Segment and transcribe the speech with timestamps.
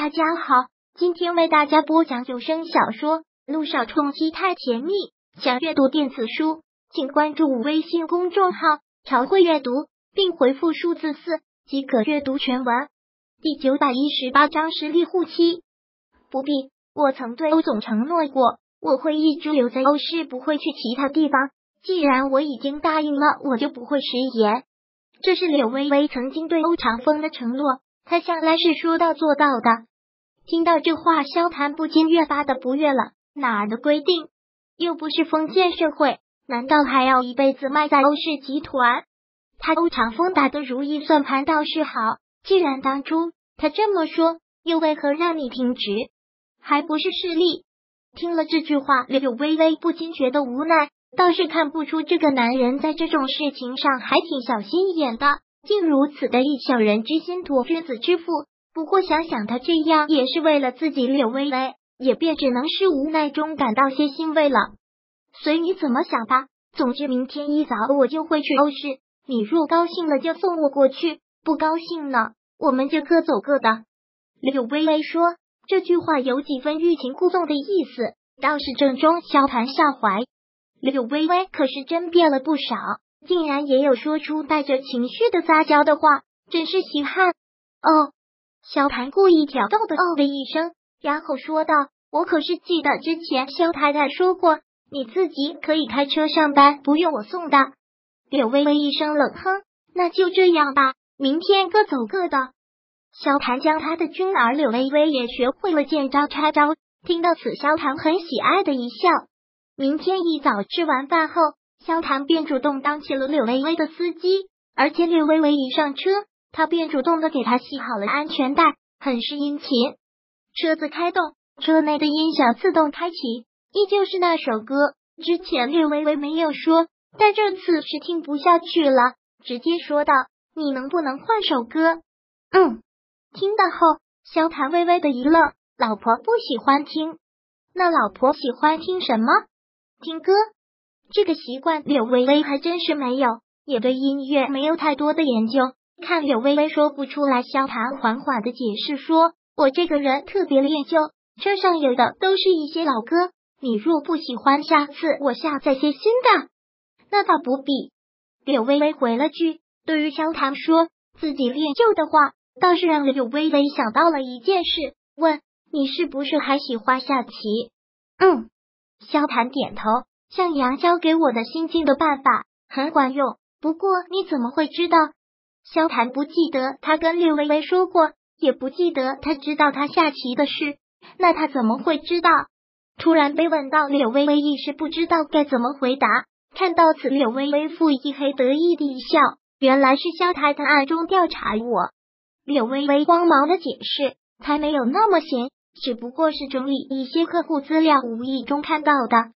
[0.00, 0.54] 大家好，
[0.94, 4.92] 今天为大家播讲有声小说《路上冲击太甜蜜》。
[5.42, 8.60] 想阅读电子书，请关注微信公众号
[9.02, 9.72] “朝会阅读”，
[10.14, 12.86] 并回复数字四即可阅读全文。
[13.42, 15.64] 第九百一十八章实力护妻。
[16.30, 21.50] 不必，我曾对欧总承诺过，我会一直留在欧市，不会去其他地方。
[21.82, 24.06] 既然我已经答应了，我就不会食
[24.38, 24.62] 言。
[25.24, 29.87] 这是柳微微曾经对欧长风的承诺，他向来是说到做到的。
[30.48, 33.10] 听到这话，萧谈不禁越发的不悦了。
[33.34, 34.28] 哪儿的规定？
[34.78, 39.04] 又不是封建社会，难道还要一辈子卖在欧氏集团？
[39.58, 41.92] 他欧长风打的如意算盘倒是好，
[42.44, 45.82] 既然当初他这么说，又为何让你停职？
[46.62, 47.64] 还不是势利？
[48.16, 55.26] 听了这句话，柳微微不禁觉得无奈，倒是看不出这个男人在这种事情上还挺小心眼的，
[55.66, 58.24] 竟如此的以小人之心度君子之腹。
[58.78, 64.56] 不过想想他这样也是为了自己，柳微微也便只能是无奈中感到些欣慰了。
[65.42, 68.76] 随你怎么想吧，总之明天一早我就会去欧市。
[69.26, 73.82] 你若高兴了就送我过去，不高兴呢，我们就各走各的。
[74.40, 75.34] 柳微微说
[75.66, 80.20] 这句话有几分欲擒故纵的意思，倒是正中萧谈下怀。
[80.80, 82.76] 柳微微可是真变了不少，
[83.26, 87.30] 竟然也有说出带着情绪的撒娇的话，真是稀罕
[87.82, 88.12] 哦。
[88.62, 91.74] 萧谈故意挑逗的哦了一声，然后说道
[92.12, 94.58] ：“我可是记得之前萧太太说过，
[94.90, 97.58] 你自己可以开车上班，不用我送的。”
[98.30, 99.62] 柳微微一声冷哼
[99.94, 102.50] ：“那就这样吧，明天各走各的。”
[103.12, 106.74] 萧谈将他的军儿柳微微也学会了见招拆招，
[107.06, 109.08] 听到此，萧谈很喜爱的一笑。
[109.76, 111.34] 明天一早吃完饭后，
[111.86, 116.10] 萧谈便主动当起了柳微微的司机，而且柳微微一上车。
[116.52, 119.68] 他便主动的给他系好了安全带，很是殷勤。
[120.54, 123.16] 车子开动，车内的音响自动开启，
[123.72, 124.74] 依旧是那首歌。
[125.22, 126.86] 之前略微微没有说，
[127.18, 129.14] 但这次是听不下去了，
[129.44, 130.12] 直接说道
[130.54, 132.00] ：“你能不能换首歌？”
[132.50, 132.82] 嗯，
[133.34, 137.18] 听到后，萧谭微微的一愣：“老婆不喜欢听，
[137.74, 139.26] 那老婆喜欢听什么？
[140.00, 140.32] 听歌？
[141.12, 150.98] 这个习惯，柳微微还真是没有，也对音乐没有太多的研究。”看柳微微说不出来，萧谈缓缓的解释说：“我这个人特别恋旧，
[151.42, 153.16] 车上有的都是一些老歌。
[153.60, 156.48] 你若不喜欢，下次我下载些新的。”
[157.10, 157.92] 那倒不必。
[158.44, 160.88] 柳微微回了句：“对于萧谈说
[161.18, 165.40] 自己恋旧的话，倒是让柳微微想到了一件事，问：
[165.72, 167.30] 你是不是还喜欢下棋？”
[168.18, 168.48] 嗯，
[169.00, 169.82] 萧谈点头。
[170.30, 174.98] 向阳教给我的心境的办法很管用，不过你怎么会知道？
[175.72, 180.78] 萧谈不记得他跟柳微微说过，也不记得他知道他下棋的事，
[181.18, 182.30] 那他怎么会知道？
[182.96, 186.08] 突然被问到，柳微微一时不知道该怎么回答。
[186.54, 189.20] 看到此，柳微微腹一黑，得意的一笑，
[189.58, 191.90] 原来是萧谈在暗中调查我。
[192.44, 195.50] 柳微微慌忙的解释，才没有那么闲，
[195.82, 199.32] 只不过是整理一些客户资料，无意中看到的。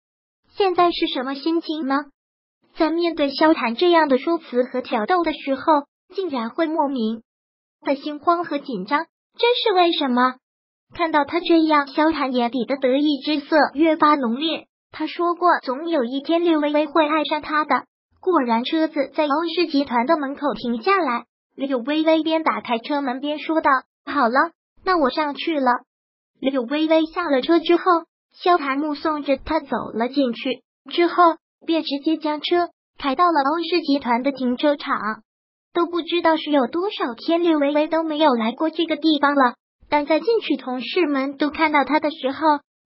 [0.51, 1.97] 现在是什么心情呢？
[2.77, 5.63] 在面对萧谈这样的说辞和挑逗的时候。
[6.15, 7.23] 竟然会莫名
[7.85, 10.35] 的心慌和紧张，这是为什么？
[10.95, 14.67] 看到他这样，萧谈眼底的得意之色越发浓烈。
[14.91, 17.85] 他说过，总有一天柳微微会爱上他的。
[18.21, 23.71] 果然，车子在欧氏集团的门口停下来，柳微微边打开车门边说道
[24.05, 24.53] ：“好了，
[24.85, 25.71] 那我上去了。”
[26.41, 27.83] 柳微微下了车之后，
[28.33, 31.15] 萧谈目送着他走了进去，之后
[31.67, 34.97] 便直接将车开到了欧氏集团的停车场。
[35.79, 39.55] 都不知道是有多少天，刘微微都没有来过这个地方了。
[39.89, 42.41] 但在进去，同事们都看到他的时候，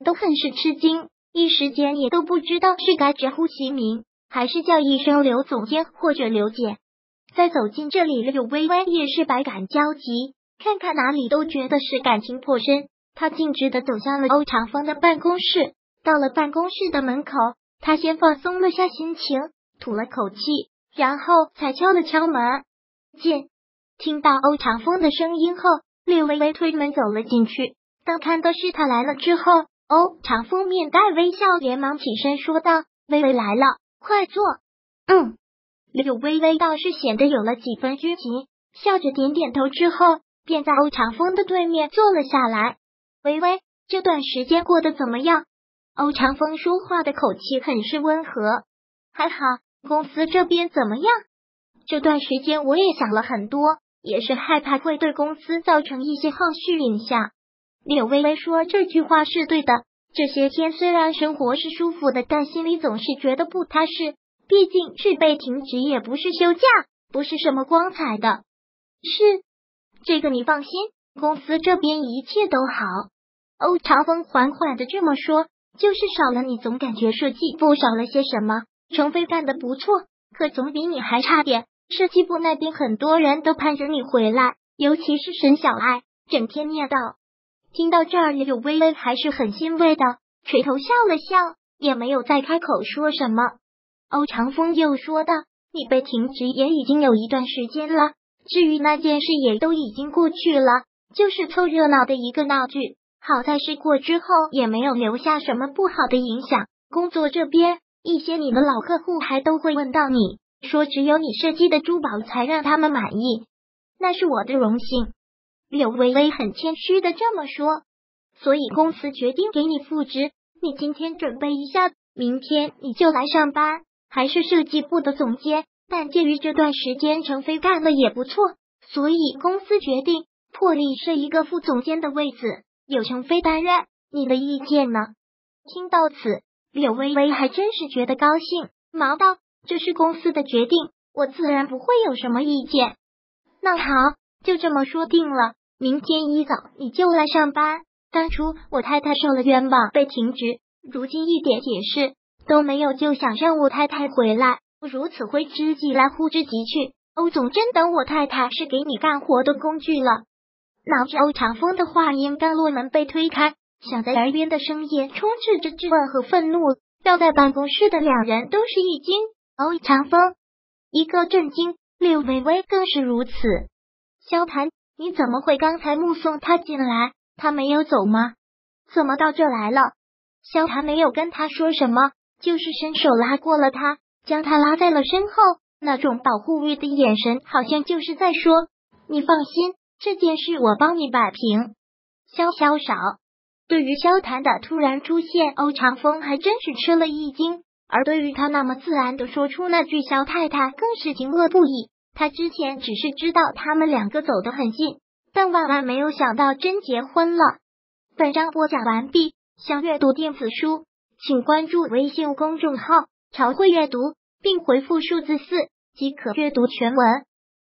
[0.05, 6.77] 都很是吃惊，一时间也都不知道是该直呼其名，还是叫一声刘总监或者刘姐。
[7.35, 12.89] 再走进这里，柳微微也是百感交集，看看哪里都觉得是感情颇深。
[13.15, 15.73] 他径直的走向了欧长风的办公室，
[16.05, 17.33] 到了办公室的门口，
[17.81, 19.41] 他先放松了下心情，
[19.81, 20.37] 吐了口气，
[20.95, 21.25] 然后
[21.55, 22.63] 才敲了敲门。
[23.21, 23.49] 进，
[23.99, 25.63] 听到欧长风的声音后，
[26.05, 27.77] 略微微推门走了进去。
[28.05, 29.43] 当看到是他来了之后，
[29.89, 34.43] 欧长风面带微笑，连忙起身说道：“微微来了，快坐。”
[35.07, 35.37] 嗯，
[35.93, 42.77] 柳微微倒是显得有了几分拘谨，笑着点点头之后，便在欧长风的对面坐了下来。
[43.23, 45.45] 微微这段时间过得怎么样？
[45.95, 48.65] 欧长风说话的口气很是温和。
[49.13, 49.37] 还好，
[49.87, 51.07] 公司这边怎么样？
[51.87, 53.61] 这段时间我也想了很多，
[54.03, 57.31] 也是害怕会对公司造成一些后续影响。
[57.85, 59.73] 柳微微说这句话是对的。
[60.15, 64.15] 这些天虽然生活是舒服的，但心里总是觉得不踏实。
[64.47, 66.61] 毕竟是被停职，也不是休假，
[67.11, 68.43] 不是什么光彩的
[69.03, 69.43] 是，
[70.05, 70.71] 这个你放心，
[71.19, 72.85] 公司这边一切都好。
[73.59, 75.47] 欧长风缓缓的这么说，
[75.79, 78.65] 就是少了你，总感觉设计部少了些什么。
[78.95, 80.03] 程飞干的不错，
[80.37, 81.65] 可总比你还差点。
[81.93, 87.15] 设计部那边很多人都盼着你回来，尤其是沈小爱，整天念叨。
[87.73, 90.05] 听到这儿，柳微微还是很欣慰的，
[90.45, 91.37] 垂头笑了笑，
[91.79, 93.43] 也没有再开口说什么。
[94.11, 95.33] 欧长风又说道
[95.73, 98.13] ：“你被停职也已经有一段时间了，
[98.47, 100.85] 至于那件事也都已经过去了，
[101.15, 102.79] 就是凑热闹的一个闹剧。
[103.21, 106.67] 好在事过之后也没有留下什么不好的影响。
[106.91, 113.47] 工作这边，一些你的老客户还都会问到你，说只有你设计的珠宝才让他们满意，
[113.99, 115.13] 那是我的荣幸。”
[115.69, 117.83] 柳微微很谦虚的这么说。
[118.41, 123.83] 所以公司决定给你复职，你今天准备一下，明天你就来上班。
[124.09, 128.57] 还是设计部的总监，但鉴于这段时间程飞干的也不错，
[128.89, 133.87] 所以公司决定破例设一个副总监的位子，由程飞担任。
[134.11, 134.99] 你的意见呢？
[135.65, 136.43] 听到此，
[136.73, 139.37] 柳微微还真是觉得高兴，忙道
[139.67, 140.79] ：“这是公司的决定，
[141.15, 142.97] 我自然不会有什么意见。”
[143.63, 143.85] 那好，
[144.45, 145.55] 就这么说定了。
[145.79, 147.81] 明天一早你就来上班。
[148.11, 152.15] 当初我太太受了冤枉被停职，如今一点解释。
[152.45, 156.93] 都没有就想让我太太回来，如此挥之即来呼之即去。
[157.15, 160.25] 欧总真当我太太是给你干活的工具了？
[160.85, 163.55] 哪知欧长风的话音刚落，门被推开，
[163.89, 166.59] 响在耳边的声音充斥着质问和愤怒，
[167.05, 169.15] 让在办公室的两人都是一惊。
[169.57, 170.35] 欧长风
[170.91, 173.33] 一个震惊，柳微微更是如此。
[174.21, 177.13] 萧谈，你怎么会刚才目送他进来？
[177.37, 178.35] 他没有走吗？
[178.93, 179.93] 怎么到这来了？
[180.43, 182.13] 萧谈没有跟他说什么。
[182.41, 185.33] 就是伸手拉过了他，将他拉在了身后，
[185.79, 188.67] 那种保护欲的眼神，好像就是在说
[189.07, 191.77] ：“你放心，这件事我帮你摆平。”
[192.35, 192.95] 萧萧少
[193.69, 197.63] 对于萧谈的突然出现，欧长风还真是吃了一惊，
[197.93, 201.91] 而对于他那么自然的说出那句“肖太太”，更是惊愕不已。
[202.15, 204.97] 他之前只是知道他们两个走得很近，
[205.35, 207.59] 但万万没有想到真结婚了。
[208.17, 210.87] 本章播讲完毕，想阅读电子书。
[211.27, 213.99] 请关注微信公众号“朝会阅读”，
[214.43, 215.45] 并回复数字四
[215.95, 217.07] 即可阅读全文。